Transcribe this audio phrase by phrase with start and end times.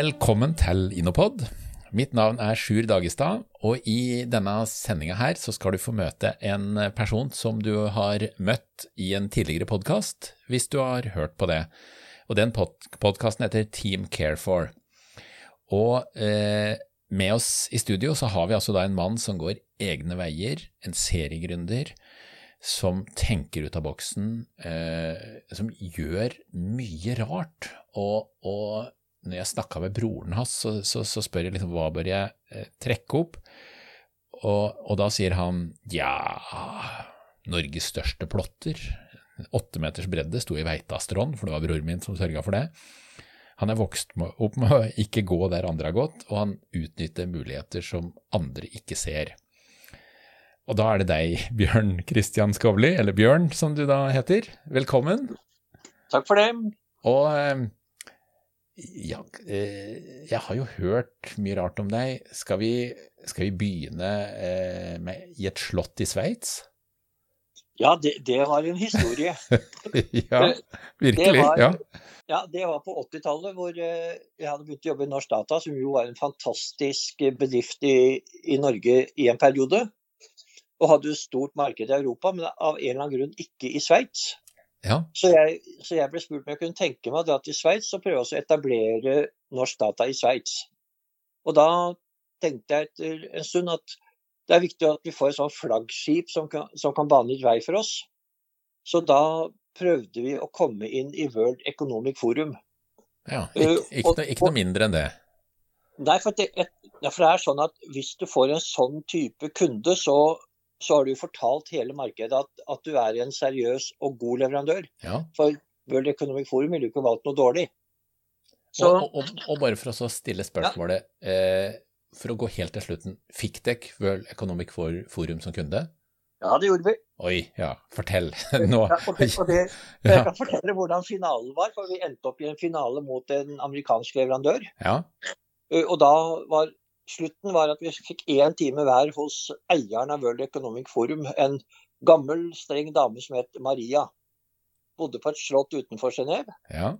[0.00, 1.42] velkommen til Inopod.
[1.92, 6.30] Mitt navn er Sjur Dagestad, og i denne sendinga her så skal du få møte
[6.46, 11.50] en person som du har møtt i en tidligere podkast, hvis du har hørt på
[11.50, 11.66] det.
[12.32, 14.70] Og den pod podkasten heter Team Care for.
[15.68, 16.80] Og eh,
[17.12, 20.64] med oss i studio så har vi altså da en mann som går egne veier,
[20.86, 21.92] en seriegründer
[22.64, 24.32] som tenker ut av boksen,
[24.64, 27.68] eh, som gjør mye rart.
[28.00, 28.94] Og, og
[29.26, 32.32] når jeg snakka med broren hans, så, så, så, spør jeg liksom hva bør jeg
[32.54, 33.36] eh, trekke opp,
[34.40, 36.14] og, og, da sier han ja,
[37.52, 38.80] Norges største plotter,
[39.56, 42.66] åtte meters bredde, sto i Veitastrond, for det var broren min som sørga for det.
[43.60, 47.28] Han er vokst opp med å ikke gå der andre har gått, og han utnytter
[47.28, 49.34] muligheter som andre ikke ser.
[50.70, 54.48] Og da er det deg, Bjørn Kristian Skovli, eller Bjørn som du da heter.
[54.72, 55.28] Velkommen.
[56.14, 56.48] Takk for det.
[57.10, 57.66] Og eh,
[58.80, 62.24] ja, eh, jeg har jo hørt mye rart om deg.
[62.36, 62.72] Skal vi,
[63.28, 66.60] skal vi begynne eh, med, i et slott i Sveits?
[67.80, 69.32] Ja, det, det, var en historie.
[70.32, 70.40] ja,
[71.00, 71.40] virkelig.
[71.40, 71.70] Var, ja.
[72.28, 72.40] ja.
[72.52, 75.94] det var på 80-tallet hvor jeg hadde begynt å jobbe i Norsk Data, som jo
[75.96, 78.20] var en fantastisk bedrift i,
[78.52, 79.86] i Norge i en periode.
[80.80, 83.80] Og hadde jo stort marked i Europa, men av en eller annen grunn ikke i
[83.84, 84.34] Sveits.
[84.86, 85.02] Ja.
[85.12, 87.90] Så, jeg, så, jeg, ble spurt om jeg kunne tenke meg å dra til Sveits
[87.96, 89.16] og prøve å etablere
[89.52, 90.62] norsk data i Sveits.
[91.44, 91.68] Og da
[92.40, 93.98] tenkte jeg etter en stund at
[94.48, 97.44] det er viktig at vi får et sånt flaggskip som kan, som kan bane litt
[97.44, 97.92] vei for oss.
[98.88, 99.22] Så da
[99.78, 102.56] prøvde vi å komme inn i World Economic Forum.
[103.28, 105.08] Ja, ikke, ikke, noe, ikke noe mindre enn det?
[106.00, 106.48] Nei, for det,
[107.04, 110.16] for det er sånn at hvis du får en sånn type kunde, så
[110.80, 114.88] så har du fortalt hele markedet at, at, du er en seriøs og god leverandør.
[115.04, 115.22] Ja.
[115.36, 115.54] For
[115.90, 117.68] World Economic Forum ville jo ikke valgt noe dårlig.
[118.70, 121.32] Så, og, og, og, bare for å stille spørsmålet, ja.
[121.34, 121.78] eh,
[122.16, 125.88] for å gå helt til slutten, fikk dere World Economic Forum som kunde?
[126.40, 126.94] Ja, det gjorde vi.
[127.28, 128.30] Oi, ja, fortell
[128.72, 128.84] nå.
[128.88, 129.60] Ja, og det, og det,
[130.08, 133.58] jeg kan fortelle hvordan finalen var, for vi endte opp i en finale mot en
[133.60, 134.64] amerikansk leverandør.
[134.80, 135.00] Ja.
[135.84, 136.14] Og da
[136.50, 136.70] var
[137.10, 141.26] slutten var at vi fikk én time hver hos eieren av World Economic Forum.
[141.36, 141.58] En
[142.06, 144.06] gammel, streng dame som het Maria.
[145.00, 146.54] Bodde på et slott utenfor Genéve.
[146.72, 146.94] Ja.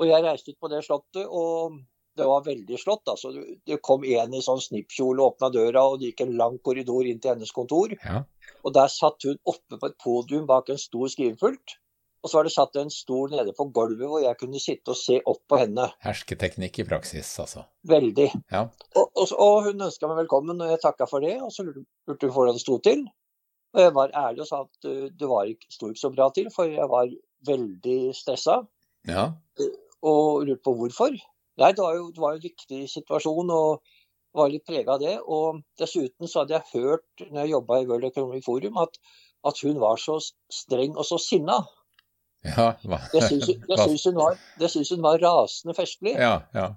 [0.00, 1.78] Og jeg reiste ut på det slottet, og
[2.18, 3.08] det var veldig slått.
[3.08, 3.32] Altså,
[3.66, 7.08] det kom en i sånn snippkjole og åpna døra, og det gikk en lang korridor
[7.08, 7.94] inn til hennes kontor.
[8.02, 8.24] Ja.
[8.62, 11.78] Og der satt hun oppe på et podium bak en stor skrivepult.
[12.22, 14.98] Og så var det satt en stol nede på gulvet hvor jeg kunne sitte og
[14.98, 15.88] se opp på henne.
[16.04, 17.64] Hersketeknikk i praksis, altså.
[17.90, 18.28] Veldig.
[18.52, 18.68] Ja.
[18.94, 21.34] Og, og, og, hun ønska meg velkommen, og jeg takka for det.
[21.42, 23.02] Og så lurte hun hvordan det sto til.
[23.74, 26.28] Og jeg var ærlig og sa at uh, det var ikke, sto ikke så bra
[26.36, 27.10] til, for jeg var
[27.48, 28.60] veldig stressa.
[29.08, 29.26] Ja.
[30.06, 31.18] Og lurte på hvorfor.
[31.58, 33.82] Nei, det var jo, det var en viktig situasjon og
[34.36, 35.18] var litt prega av det.
[35.26, 38.98] Og dessuten så hadde jeg hørt når jeg jobba i World Economic Forum, at,
[39.48, 41.64] at hun var så streng og så sinna.
[42.42, 42.98] Ja, hva?
[43.12, 43.46] Det syns
[44.90, 46.16] hun, hun, var rasende festlig.
[46.18, 46.72] Ja, ja.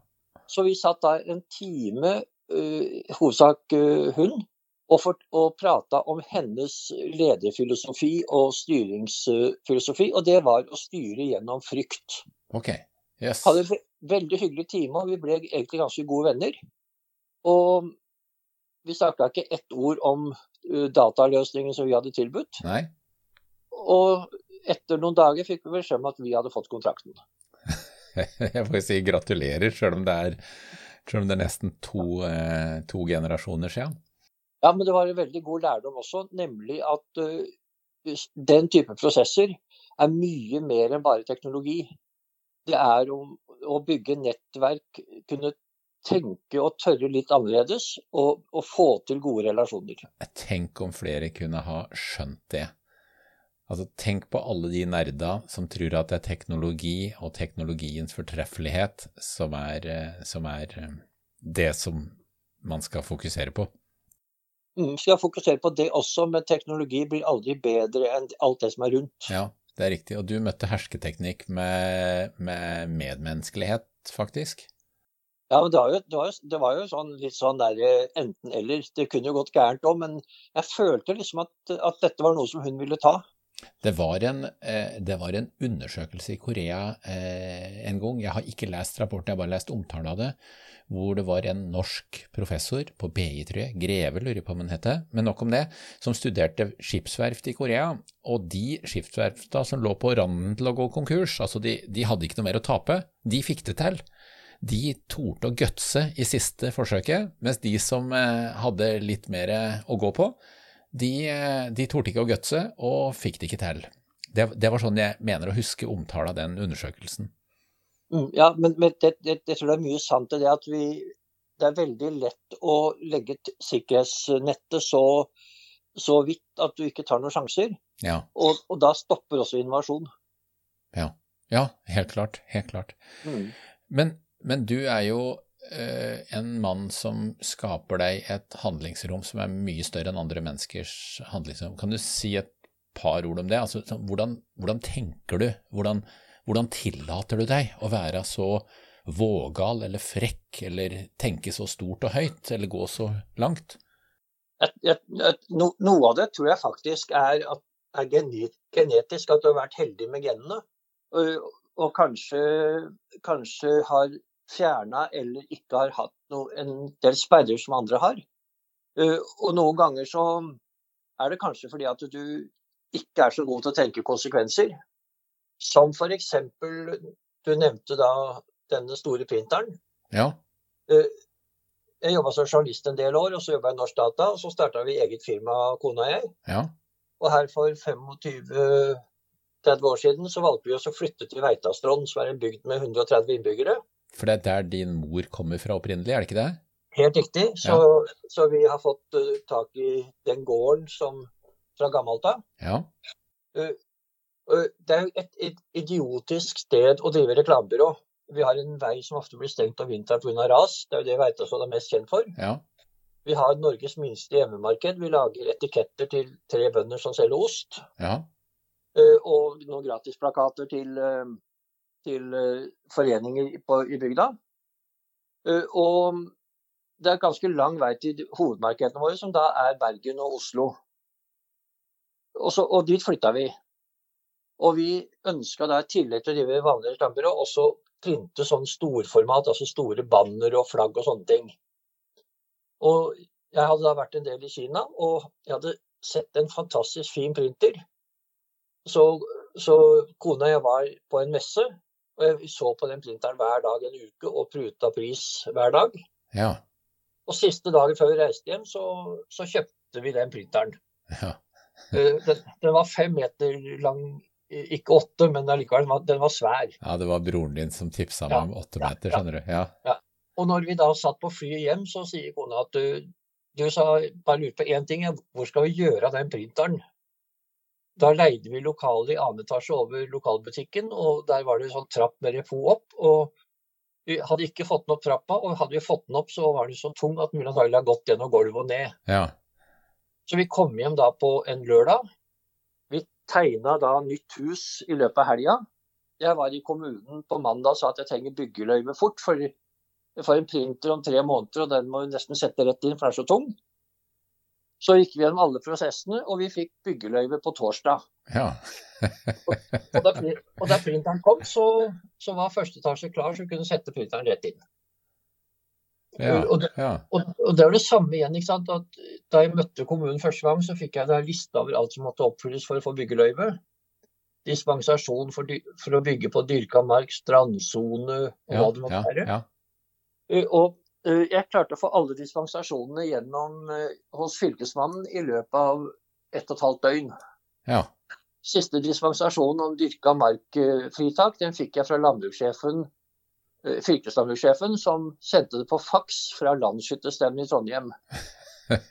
[0.47, 2.19] Så vi satt der en time,
[2.53, 4.43] uh, hovedsak uh, hun,
[4.85, 10.11] og, for, og prata om hennes lederfilosofi og styringsfilosofi.
[10.13, 12.21] Og det var å styre gjennom frykt.
[12.53, 12.69] Ok,
[13.23, 13.41] yes.
[13.47, 13.83] Hadde en
[14.13, 16.59] veldig hyggelig time, og vi ble egentlig ganske gode venner.
[17.49, 17.89] Og
[18.85, 22.61] vi snakka ikke ett ord om uh, dataløsningen som vi hadde tilbudt.
[22.67, 22.83] Nei.
[23.73, 24.29] Og
[24.71, 27.15] etter noen dager fikk vi beskjed om at vi hadde fått kontrakten.
[28.55, 30.05] Jeg får si gratulerer, selv om
[31.21, 33.97] om det er nesten to, eh, to, generasjoner siden.
[34.63, 37.43] Ja, men det var en veldig god lærdom også, nemlig at uh,
[38.33, 41.83] den type prosesser er mye mer enn bare teknologi.
[42.65, 43.19] Det er å,
[43.69, 45.53] å bygge nettverk, kunne
[46.05, 50.01] tenke og tørre litt annerledes, og, og få til gode relasjoner.
[50.33, 52.65] Tenk om flere kunne ha skjønt det.
[53.65, 59.07] Altså, tenk på alle de nerda som tror at det er teknologi og teknologiens fortreffelighet
[59.17, 60.93] som er, eh, som er eh,
[61.41, 62.03] det som
[62.65, 63.65] man skal fokusere på.
[64.77, 68.85] Mm, skal fokusere på det også, men teknologi blir aldri bedre enn alt det som
[68.85, 69.29] er rundt.
[69.31, 69.47] Ja,
[69.77, 70.17] det er riktig.
[70.19, 74.65] Og du møtte hersketeknikk med, med medmenneskelighet, faktisk?
[75.53, 77.77] Ja, men det var jo, det var jo, det var jo sånn, litt sånn der
[77.77, 78.85] eh, enten-eller.
[78.97, 80.17] Det kunne jo gått gærent òg, men
[80.57, 83.19] jeg følte liksom at, at, dette var noe som hun ville ta.
[83.85, 88.47] Det var, en, eh, det var en undersøkelse i Korea eh, en gang, jeg har
[88.51, 90.29] ikke lest rapporten, jeg har bare lest omtalen av det,
[90.91, 94.63] hvor det var en norsk professor på BI, tror jeg, Greve lurer jeg på om
[94.65, 95.63] han het, men nok om det,
[96.03, 97.87] som studerte skipsverft i Korea.
[98.29, 102.27] Og de skipsverfta som lå på randen til å gå konkurs, altså de, de hadde
[102.27, 104.01] ikke noe mer å tape, de fikk det til.
[104.65, 109.51] de torde å gutse i siste forsøket, mens de som eh, hadde litt mer
[109.85, 110.31] å gå på,
[110.99, 113.81] de, eh, de torde ikke å gutse og fikk det ikke til.
[114.35, 117.29] Det, det, var sånn jeg mener å huske omtale av den undersøkelsen.
[118.13, 120.67] Mm, ja, men, men det, det, jeg tror det er mye sant i det at
[120.69, 120.83] vi
[121.57, 125.01] Det er veldig lett å legge sikkerhetsnettet så,
[125.95, 127.77] så vidt at du ikke tar noen sjanser.
[128.03, 128.17] Ja.
[128.35, 130.09] Og, og, da stopper også innovasjon.
[130.99, 131.13] Ja,
[131.55, 132.41] ja helt klart.
[132.51, 132.91] Helt klart.
[133.23, 133.53] Mm.
[133.87, 134.11] Men,
[134.43, 135.21] men, du er jo
[136.37, 141.77] en mann som skaper deg et handlingsrom som er mye større enn andre menneskers handlingsrom.
[141.79, 142.51] Kan du si et
[142.95, 143.59] par ord om det?
[143.59, 145.47] Altså, hvordan, hvordan tenker du?
[145.75, 146.03] Hvordan,
[146.47, 148.49] hvordan tillater du deg å være så
[149.05, 153.77] vågal eller frekk, eller tenke så stort og høyt, eller gå så langt?
[154.63, 159.51] Et, et, et, no, noe av det tror jeg faktisk er, er genetisk, at du
[159.51, 160.61] har vært heldig med genene.
[161.15, 162.39] Og, og kanskje,
[163.25, 164.15] kanskje, har
[164.51, 168.19] fjerna eller ikke har hatt noe, en del sperrer som andre har.
[169.05, 170.25] Og noen ganger så
[171.21, 172.21] er det kanskje fordi at du
[172.95, 174.69] ikke er så god til å tenke konsekvenser.
[175.61, 176.31] Som f.eks.
[177.45, 178.11] du nevnte da
[178.71, 179.71] denne store printeren.
[180.13, 180.27] Ja.
[180.91, 181.07] Eh,
[182.05, 184.29] jeg jobba som journalist en del år, og så jobba jeg i Norsk Data.
[184.35, 186.31] Og så starta vi eget firma, kona og jeg.
[186.51, 186.61] Ja.
[187.23, 192.23] Og her for 25-30 år siden så valgte vi oss å flytte til Veitastrond, som
[192.23, 193.75] er en bygd med 130 innbyggere.
[194.15, 196.51] For det er der din mor kommer fra opprinnelig, er det ikke det?
[196.95, 197.47] Helt riktig.
[197.59, 198.27] Så, ja.
[198.31, 201.25] så vi har fått uh, tak i den gården som
[201.75, 202.43] fra gammelt av.
[202.61, 202.79] Ja.
[203.57, 203.73] Uh,
[204.87, 207.89] det er jo et, et, idiotisk sted å drive reklamebyrå.
[208.35, 210.47] Vi har en vei som ofte blir stengt om vinteren pga.
[210.49, 210.85] ras.
[210.89, 212.25] Det er jo det Veitastrond er mest kjent for.
[212.37, 212.55] Ja.
[213.25, 215.01] Vi har Norges minste hjemmemarked.
[215.01, 217.81] Vi lager etiketter til tre bønder som selger ost.
[217.99, 218.19] Ja.
[218.95, 221.25] Uh, og noen gratisplakater til, uh,
[222.05, 222.63] til uh,
[222.93, 224.31] foreninger på, i bygda.
[225.77, 226.23] og
[227.03, 230.69] det er ganske lang vei til hovedmarkedene våre, som da er Bergen og Oslo.
[232.39, 233.45] Og, så, og dit flytta vi.
[234.65, 234.89] Og vi
[235.27, 237.67] ønska da i tillegg til å drive vanlig reklamebyrå, også
[238.05, 241.49] printe sånn storformat, altså store banner og flagg og sånne ting.
[242.85, 243.15] Og
[243.55, 245.75] jeg hadde da vært en del i Kina, og jeg hadde
[246.05, 247.77] sett en fantastisk fin printer.
[248.87, 249.03] Så,
[249.57, 249.75] så
[250.21, 251.63] kona og jeg var på en messe,
[252.15, 255.97] og jeg så på den printeren hver dag en uke og pruta pris hver dag.
[256.35, 256.51] Ja.
[257.25, 258.83] Og siste dagen før vi reiste hjem, så,
[259.33, 260.75] så kjøpte vi den printeren.
[261.21, 261.33] Ja.
[261.91, 264.01] den, den, var fem meter lang,
[264.49, 266.71] ikke åtte, men allikevel, den var svær.
[266.77, 269.51] Ja, det var broren din som tipsa meg om åtte meter, skjønner du.
[269.51, 269.65] Ja.
[269.87, 269.99] ja.
[270.39, 273.11] Og når vi da satt på flyet hjem, så sier kona at du,
[273.55, 276.79] du sa bare lurer på én ting, hvor skal vi gjøre av den printeren?
[277.99, 281.91] Da leide vi lokalet i annen etasje over lokalbutikken, og der var det en sånn
[281.93, 282.85] trapp med repo opp.
[282.99, 283.31] og
[284.05, 286.69] vi hadde ikke fått den opp trappa, og hadde vi fått den opp, så var
[286.69, 288.91] den så tung at mulig antagelig hadde gått gjennom gulvet og ned.
[289.09, 289.23] Ja.
[290.29, 292.11] Så vi kom hjem da på en lørdag.
[292.93, 295.55] Vi tegna da nytt hus i løpet av helga.
[296.21, 300.27] Jeg var i kommunen på mandag og sa at jeg trenger byggeløyve fort, for jeg
[300.27, 303.09] får en printer om tre måneder, og den må vi nesten sette rett inn, for
[303.09, 303.49] den er så tung.
[304.81, 308.03] Så gikk vi gjennom alle prosessene, og vi fikk byggeløyve på torsdag.
[308.35, 308.49] Ja.
[309.47, 311.65] og, og, da, og, da, printeren kom, så,
[312.21, 314.59] så var første etasje klar, så vi kunne sette printeren rett inn.
[316.15, 316.93] Ja, og, det, ja.
[317.11, 318.35] og, og, det var det samme igjen.
[318.37, 318.69] ikke sant?
[318.71, 318.99] At
[319.33, 322.23] da jeg møtte kommunen første gang, så fikk jeg en liste over alt som måtte
[322.27, 323.49] oppfylles for å få byggeløyve.
[324.47, 325.49] Dispensasjon for,
[325.81, 329.39] for å bygge på dyrka mark, strandsone og hva det måtte være.
[330.45, 333.69] Og jeg klarte å få alle dispensasjonene gjennom
[334.17, 335.85] hos Fylkesmannen i løpet av
[336.35, 337.11] ett og et halvt døgn.
[337.69, 337.81] Ja.
[338.45, 342.83] Siste dispensasjon om dyrka mark-fritak den fikk jeg fra landbrukssjefen,
[343.85, 347.93] fylkeslandbrukssjefen, som sendte det på faks fra landsskytterstevnet i Trondheim.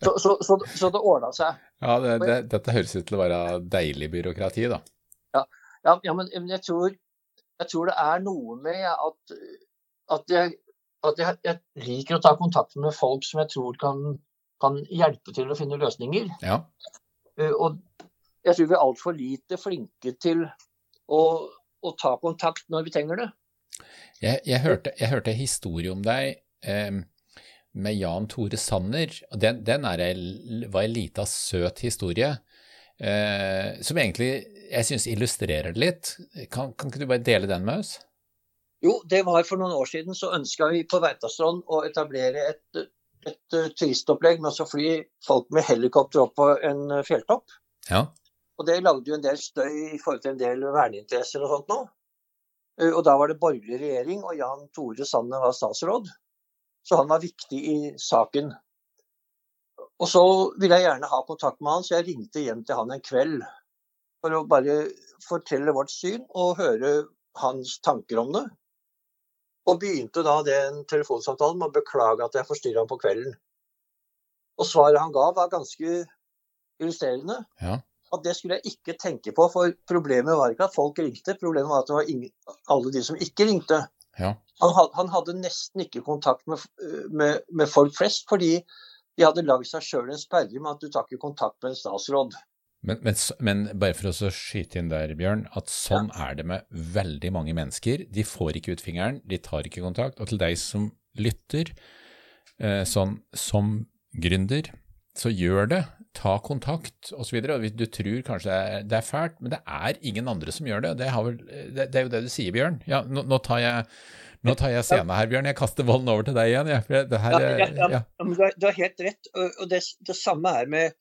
[0.00, 1.58] Så, så, så, så det ordna seg.
[1.84, 4.78] Ja, det, det, Dette høres ut til å være deilig byråkrati, da.
[5.36, 5.42] Ja,
[5.84, 6.94] ja, ja men jeg tror,
[7.60, 9.34] jeg tror, det er noe med at
[10.16, 10.56] at, jeg,
[11.08, 14.02] at jeg, jeg, liker å ta kontakt med folk som jeg tror kan,
[14.62, 16.30] kan hjelpe til å finne løsninger.
[16.44, 16.60] Ja.
[17.40, 17.80] Uh, og
[18.42, 20.44] jeg tror vi er altfor lite flinke til
[21.08, 21.22] å,
[21.82, 23.28] å, ta kontakt når vi trenger det.
[24.22, 27.02] Jeg, jeg hørte, hørte historie om deg eh,
[27.72, 29.14] med Jan Tore Sanner.
[29.30, 30.02] Den, den er,
[30.70, 32.34] var en lita, søt historie.
[33.02, 34.32] Eh, som egentlig
[34.72, 36.12] jeg syns illustrerer det litt.
[36.52, 37.96] Kan, kan ikke du bare dele den med oss?
[38.82, 42.62] Jo, det var for noen år siden så ønska vi på Veitastrand å etablere et,
[42.80, 42.90] et,
[43.30, 44.96] et turistopplegg med å fly
[45.26, 47.54] folk med helikopter opp på en fjelltopp.
[47.90, 48.08] Ja.
[48.58, 51.70] Og det lagde jo en del støy i forhold til en del verneinteresser og sånt
[51.72, 51.78] nå.
[52.88, 56.10] Og da var det borgerlig regjering, og Jan Tore Sanner var statsråd.
[56.82, 58.50] Så han var viktig i saken.
[60.02, 60.22] Og så
[60.58, 63.42] ville jeg gjerne ha kontakt med han, så jeg ringte hjem til han en kveld.
[64.22, 64.78] For å bare
[65.22, 66.92] fortelle vårt syn og høre
[67.38, 68.44] hans tanker om det.
[69.70, 73.34] Og begynte da den telefonsamtalen med å beklage at jeg forstyrra ham på kvelden.
[74.58, 76.02] Og svaret han ga var ganske
[76.82, 77.38] illustrerende.
[77.62, 77.78] Ja.
[78.12, 81.70] At det skulle jeg ikke tenke på, for problemet var ikke at folk ringte, problemet
[81.70, 82.32] var at det var ingen,
[82.74, 83.78] alle de som ikke ringte.
[84.18, 84.34] Ja.
[84.60, 86.60] Han, had, han, hadde nesten ikke kontakt med,
[87.08, 88.58] med, med folk flest, fordi
[89.16, 91.80] de hadde lagd seg sjøl en sperre med at du tar ikke kontakt med en
[91.80, 92.36] statsråd.
[92.82, 96.28] Men, men, men, bare for å skyte inn der, Bjørn, at sånn ja.
[96.28, 98.08] er det med veldig mange mennesker.
[98.10, 100.18] De får ikke ut fingeren, de tar ikke kontakt.
[100.18, 101.70] Og til deg som lytter,
[102.58, 103.76] eh, sånn som
[104.18, 104.72] gründer,
[105.18, 105.82] så gjør det.
[106.18, 107.38] Ta kontakt osv.
[107.72, 110.82] Du tror kanskje det er, det er, fælt, men det er ingen andre som gjør
[110.88, 110.96] det.
[111.00, 112.82] Det, vel, det, det er jo det du sier, Bjørn.
[112.90, 113.86] Ja, nå, nå tar jeg
[114.42, 115.46] nå tar jeg scenen her, Bjørn.
[115.46, 116.66] Jeg kaster volden over til deg igjen.
[116.66, 118.02] Her, ja, ja, ja.
[118.18, 119.30] Du, har, du, har, helt rett.
[119.38, 120.96] Og det, det samme er med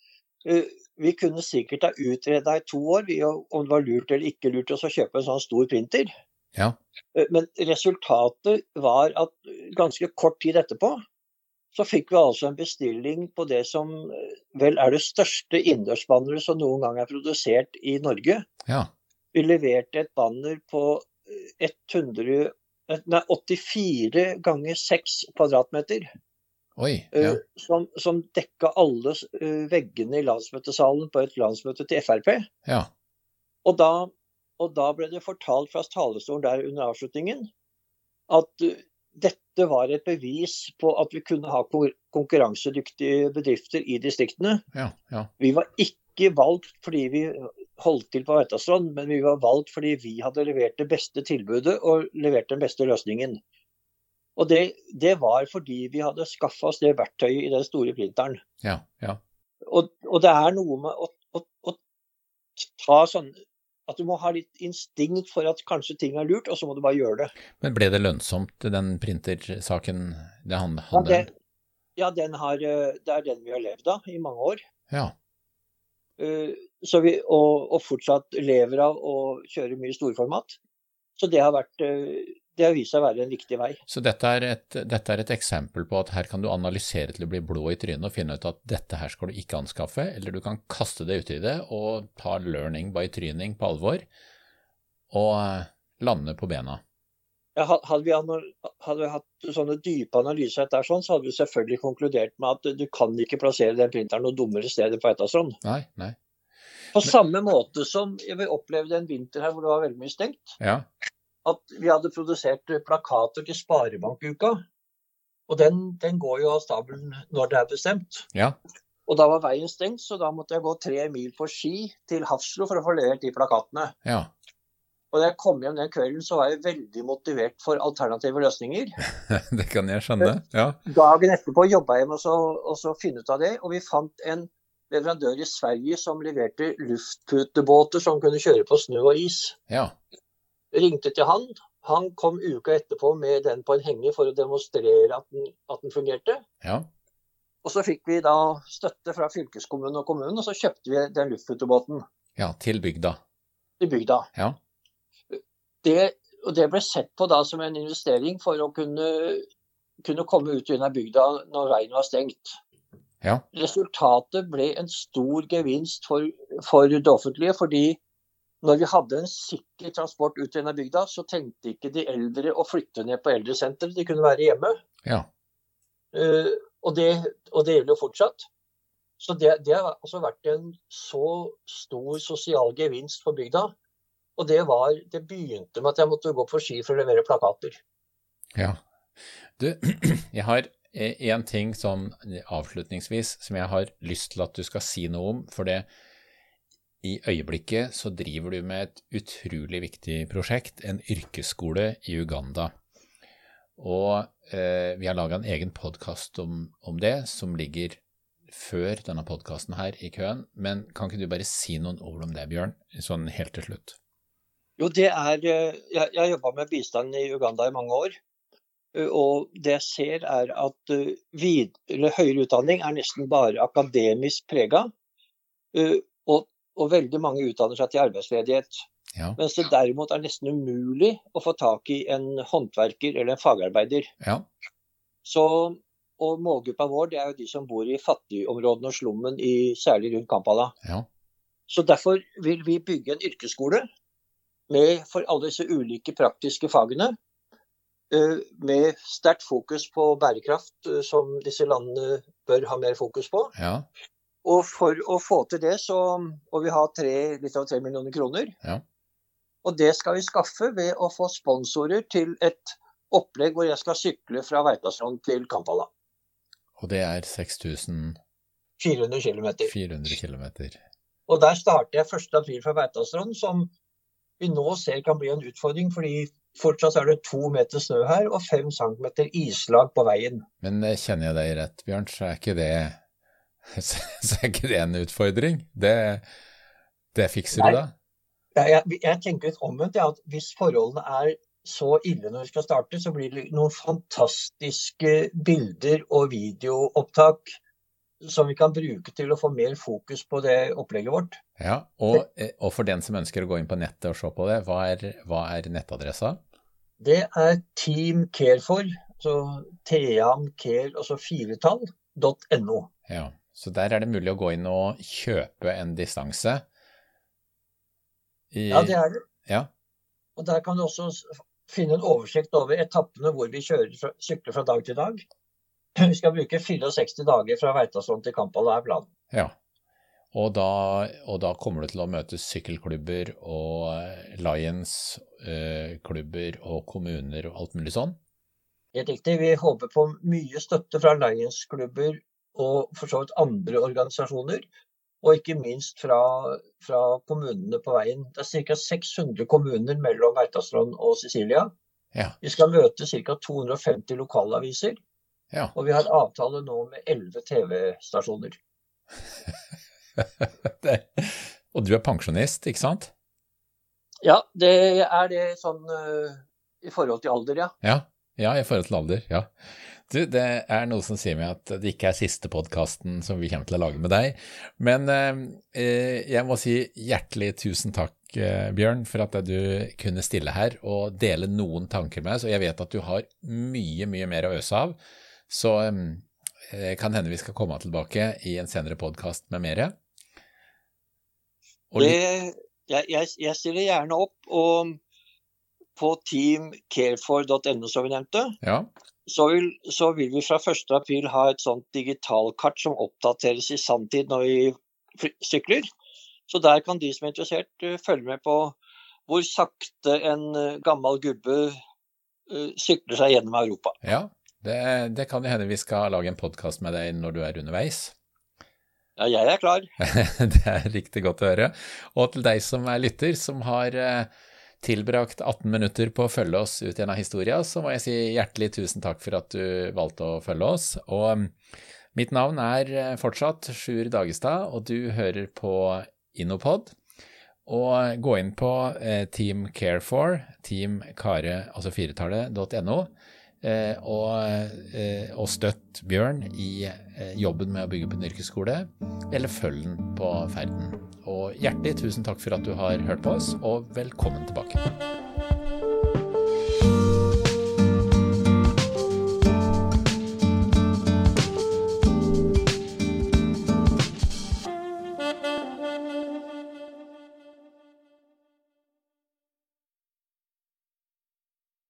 [0.45, 0.61] uh,
[1.01, 4.73] vi kunne sikkert ha utreda i to år om det var lurt eller ikke lurt
[4.75, 6.11] å kjøpe en sånn stor printer.
[6.57, 6.73] Ja.
[7.17, 9.33] Eh, men resultatet var at
[9.77, 10.95] ganske kort tid etterpå
[11.75, 16.43] så fikk vi altså en bestilling på det som eh, vel er det største innendørsbanneret
[16.43, 18.41] som noen gang er produsert i Norge.
[18.67, 18.85] Ja.
[19.31, 20.99] Vi leverte et banner på
[21.63, 22.51] 100,
[22.91, 26.09] eh, nei, 84 ganger 6 kvadratmeter.
[26.81, 27.35] Oi, eh, ja.
[27.59, 32.31] som, som dekka alle uh, veggene i landsmøtesalen på et landsmøte til Frp.
[32.69, 32.85] Ja.
[33.67, 33.91] Og, da,
[34.61, 37.45] og, da, ble det fortalt fra talerstolen der under avslutningen
[38.33, 38.79] at uh,
[39.21, 41.61] dette var et bevis på at vi kunne ha
[42.15, 44.61] konkurransedyktige bedrifter i distriktene.
[44.73, 45.25] Ja, ja.
[45.43, 47.25] Vi var ikke valgt fordi vi
[47.81, 51.77] holdt til på Veitastrand, men vi var valgt fordi vi hadde levert det beste tilbudet
[51.81, 53.39] og levert den beste løsningen.
[54.39, 54.61] Og det,
[54.95, 58.39] det, var fordi vi hadde skaffa oss det verktøyet i den store printeren.
[58.63, 59.17] Ja, ja.
[59.67, 61.73] Og, og, det er noe med å, å, å,
[62.81, 63.29] ta sånn
[63.89, 66.77] At du må ha litt instinkt for at kanskje ting er lurt, og så må
[66.77, 67.45] du bare gjøre det.
[67.65, 70.03] Men ble det lønnsomt, den printersaken
[70.47, 71.23] det han, han, Ja,
[71.99, 74.63] ja den har, eh, det er den vi har levd av i mange år.
[74.95, 75.09] Ja.
[76.21, 76.53] Uh,
[77.03, 79.15] vi, og, og, fortsatt lever av å
[79.49, 80.55] kjøre mye storformat.
[81.19, 82.15] Så det har vært uh,
[82.57, 83.71] det har vist seg å være en riktig vei.
[83.89, 87.25] Så dette er, et, dette er, et, eksempel på at her kan du analysere til
[87.25, 90.09] å bli blå i trynet og finne ut at dette her skal du ikke anskaffe,
[90.17, 94.03] eller du kan kaste det uti det og ta learning by tryning på alvor
[95.17, 95.69] og eh,
[96.07, 96.79] lande på bena.
[97.55, 101.81] Ja, hadde, vi, hadde, vi, hatt sånne dype analyser, etter sånn, så hadde vi selvfølgelig
[101.81, 105.51] konkludert med at du kan ikke plassere den printeren noe dummere sted enn på Etasson.
[105.67, 106.13] Nei, nei.
[106.91, 110.55] På samme måte som vi opplevde en vinter her hvor det var veldig mye stengt.
[110.63, 110.81] Ja
[111.49, 114.53] at vi hadde produsert plakater til Sparebankuka.
[115.51, 118.21] Og den, den, går jo av stabelen når det er bestemt.
[118.37, 118.53] Ja.
[119.09, 122.23] Og da var veien stengt, så da måtte jeg gå tre mil på ski til
[122.29, 123.89] Hafslo for å få levert de plakatene.
[124.07, 124.21] Ja.
[125.11, 128.93] Og da jeg kom hjem den kvelden, så var jeg veldig motivert for alternative løsninger.
[129.59, 130.69] det kan jeg skjønne, ja.
[130.95, 134.47] Dagen etterpå jobba jeg med å finne ut av det, og vi fant en
[134.91, 139.43] leverandør i Sverige som leverte luftputebåter som kunne kjøre på snø og is.
[139.71, 139.89] Ja
[140.73, 141.45] ringte til han.
[141.89, 145.81] Han kom uka etterpå med den på en henger for å demonstrere at den, at
[145.83, 146.37] den fungerte.
[146.65, 146.81] Ja.
[147.61, 148.35] Og så fikk vi da
[148.69, 152.01] støtte fra fylkeskommunen og kommunen, og så kjøpte vi den luftfutebåten.
[152.39, 153.15] Ja, til bygda.
[153.81, 154.17] Til bygda.
[154.37, 154.51] Ja.
[155.85, 155.97] Det,
[156.45, 159.07] og det ble sett på da som en investering for å kunne,
[160.05, 162.55] kunne komme ut unna bygda når veien var stengt.
[163.21, 163.37] Ja.
[163.57, 166.25] Resultatet ble en stor gevinst for,
[166.65, 167.85] for det offentlige, fordi
[168.61, 172.65] når vi hadde en sikker transport ut gjennom bygda, så tenkte ikke de eldre å
[172.67, 174.71] flytte ned på eldresenteret, de kunne være hjemme.
[175.07, 175.23] Ja.
[176.13, 176.51] Uh,
[176.83, 177.09] og, det,
[177.51, 178.45] og, det, gjelder jo fortsatt.
[179.21, 183.67] Så det, det, har altså vært en så stor sosial gevinst for bygda.
[184.41, 187.25] Og det, var, det begynte med at jeg måtte gå på ski for å levere
[187.25, 187.75] plakater.
[188.57, 188.75] Ja.
[189.61, 189.73] Du,
[190.37, 192.09] jeg har én ting som
[192.51, 195.43] avslutningsvis som jeg har lyst til at du skal si noe om.
[195.53, 195.83] For det,
[197.03, 202.69] i øyeblikket så driver du med et utrolig viktig prosjekt, en yrkesskole i Uganda.
[203.81, 207.97] Og eh, vi har laga en egen podkast om, om, det, som ligger
[208.53, 210.45] før denne podkasten her i køen.
[210.53, 213.95] Men kan ikke du bare si noen ord om det, Bjørn, sånn helt til slutt?
[214.81, 218.21] Jo, det er Jeg, Jeg har jobba med bistand i Uganda i mange år.
[218.93, 224.45] Eh, og det jeg ser, er at eh, videre, høyere utdanning er nesten bare akademisk
[224.51, 224.85] prega.
[226.81, 228.81] Og veldig mange utdanner seg til arbeidsledighet.
[229.13, 229.33] Ja.
[229.37, 234.07] Mens det derimot er nesten umulig å få tak i en håndverker eller en fagarbeider.
[234.25, 234.39] Ja.
[235.21, 235.43] Så,
[236.21, 240.15] og målgruppa vår det er jo de som bor i fattigområdene og slummen, i, særlig
[240.15, 240.71] rundt Kampala.
[240.87, 241.03] Ja.
[241.71, 243.83] Så derfor vil vi bygge en yrkesskole
[244.71, 247.11] med, for alle disse ulike praktiske fagene.
[248.15, 253.45] eh, Med sterkt fokus på bærekraft, eh, som disse landene bør ha mer fokus på.
[253.59, 253.81] Ja.
[254.49, 258.13] Og for å få til det, så må vi ha tre, litt over tre millioner
[258.15, 258.49] kroner.
[258.65, 258.79] Ja.
[259.67, 262.73] Og det skal vi skaffe ved å få sponsorer til et
[263.13, 265.85] opplegg hvor jeg skal sykle fra Veitastrand til Kampala.
[266.81, 268.17] Og det er 6400
[268.81, 269.47] 400 km.
[270.17, 270.45] km.
[271.27, 272.37] Og der starter jeg 1.
[272.39, 273.67] april fra Veitastrand, som
[274.41, 276.25] vi nå ser kan bli en utfordring, fordi
[276.57, 280.41] fortsatt er det to meter snø her og fem centimeter islag på veien.
[280.65, 282.73] Men kjenner jeg deg rett, Bjørn, så er ikke det,
[283.87, 285.61] så er ikke det en utfordring?
[285.73, 285.95] Det,
[287.17, 287.71] det fikser Nei.
[287.71, 287.87] du da?
[288.67, 291.35] Jeg, jeg tenker litt omvendt, ja, at hvis forholdene er
[291.67, 295.13] så ille når vi skal starte, så blir det noen fantastiske
[295.45, 297.53] bilder og videoopptak
[298.29, 301.37] som vi kan bruke til å få mer fokus på det opplegget vårt.
[301.61, 304.29] Ja, og, eh, og for den som ønsker å gå inn på nettet og se
[304.35, 306.35] på det, hva er, hva er nettadressa?
[307.01, 308.85] Det er Team Carefor,
[309.21, 309.35] så
[309.89, 311.81] teamcare, altså firetall,
[312.21, 312.81] .no.
[313.09, 316.53] Ja, så der er det mulig å gå inn og kjøpe en distanse.
[318.55, 319.21] I, Ja, det er det.
[319.49, 319.61] Ja,
[320.37, 321.09] Og der kan du også
[321.71, 325.15] finne en oversikt over etappene hvor vi kjører sykler fra dag til dag.
[326.11, 329.09] Vi skal bruke 64 dager fra Veitastrond til Kampala, er planen.
[329.35, 329.49] ja.
[330.31, 330.63] Og da,
[331.27, 337.73] og da kommer du til å møte sykkelklubber og eh, Lions-klubber og kommuner og alt
[337.75, 338.13] mulig sånn.
[338.95, 339.35] Helt riktig.
[339.41, 342.15] Vi håper på mye støtte fra Lions-klubber
[342.59, 344.65] og for så vidt andre organisasjoner.
[345.21, 346.17] Og ikke minst fra,
[346.81, 348.23] fra kommunene på veien.
[348.33, 348.75] Det er ca.
[348.75, 351.67] 600 kommuner mellom Veitastrand og Sicilia.
[352.17, 353.37] Ja, Vi skal møte ca.
[353.37, 354.97] 250 lokalaviser.
[355.53, 355.69] ja.
[355.75, 358.57] Og vi har avtale nå med 11 TV-stasjoner.
[361.75, 363.11] og du er pensjonist, ikke sant?
[364.23, 364.73] Ja, det
[365.05, 366.33] er det sånn uh,
[366.81, 367.69] i forhold til alder, ja.
[367.85, 367.97] Ja,
[368.41, 369.45] ja i forhold til alder, ja.
[370.11, 373.47] Du, det er noe som sier meg at det ikke er siste podkasten som vi
[373.51, 374.41] kommer til å lage med deg.
[374.83, 380.51] Men eh, jeg må si hjertelig tusen takk, eh, Bjørn, for at du kunne stille
[380.51, 382.47] her og dele noen tanker med oss.
[382.47, 384.97] Og jeg vet at du har mye, mye mer å øse av.
[385.47, 389.93] Så eh, kan hende vi skal komme tilbake i en senere podkast med mere.
[391.95, 392.11] Og Det,
[392.91, 394.35] jeg, jeg, jeg stiller gjerne opp.
[394.51, 394.91] Og
[395.99, 398.81] på teamcarefor.no, som vi nevnte, ja,
[399.29, 400.93] så vil, så vil vi fra 1.
[400.97, 405.85] april ha et sånt digitalkart som oppdateres i sanntid når vi sykler.
[406.51, 408.55] Så der kan de som er interessert, eh, følge med på
[409.29, 413.93] hvor sakte en eh, gammel gubbe eh, sykler seg gjennom Europa.
[414.03, 414.25] ja
[414.61, 418.11] det, det kan hende vi skal lage en podkast med deg når du er underveis.
[419.17, 419.85] Ja, jeg er klar.
[420.53, 421.71] Det er riktig godt å høre.
[422.15, 424.45] Og til deg som er lytter, som har eh,
[424.81, 428.71] tilbrakt 18 minutter på å følge oss ut gjennom historia, så må jeg si hjertelig
[428.79, 430.87] tusen takk for at du valgte å følge oss.
[431.05, 431.45] Og mm,
[432.17, 435.75] mitt navn er eh, fortsatt Sjur Dagestad, og du hører på
[436.41, 436.95] Innopod.
[437.71, 442.97] Og gå inn på eh, Team Care4, Team Kare, altså firetallet.no,
[443.61, 448.77] eh, og, og støtt Bjørn i eh, jobben med å bygge opp en yrkesskole,
[449.31, 450.95] eller følg den på ferden.
[451.29, 454.79] Og hjertelig tusen takk for at du har hørt på oss, og velkommen tilbake.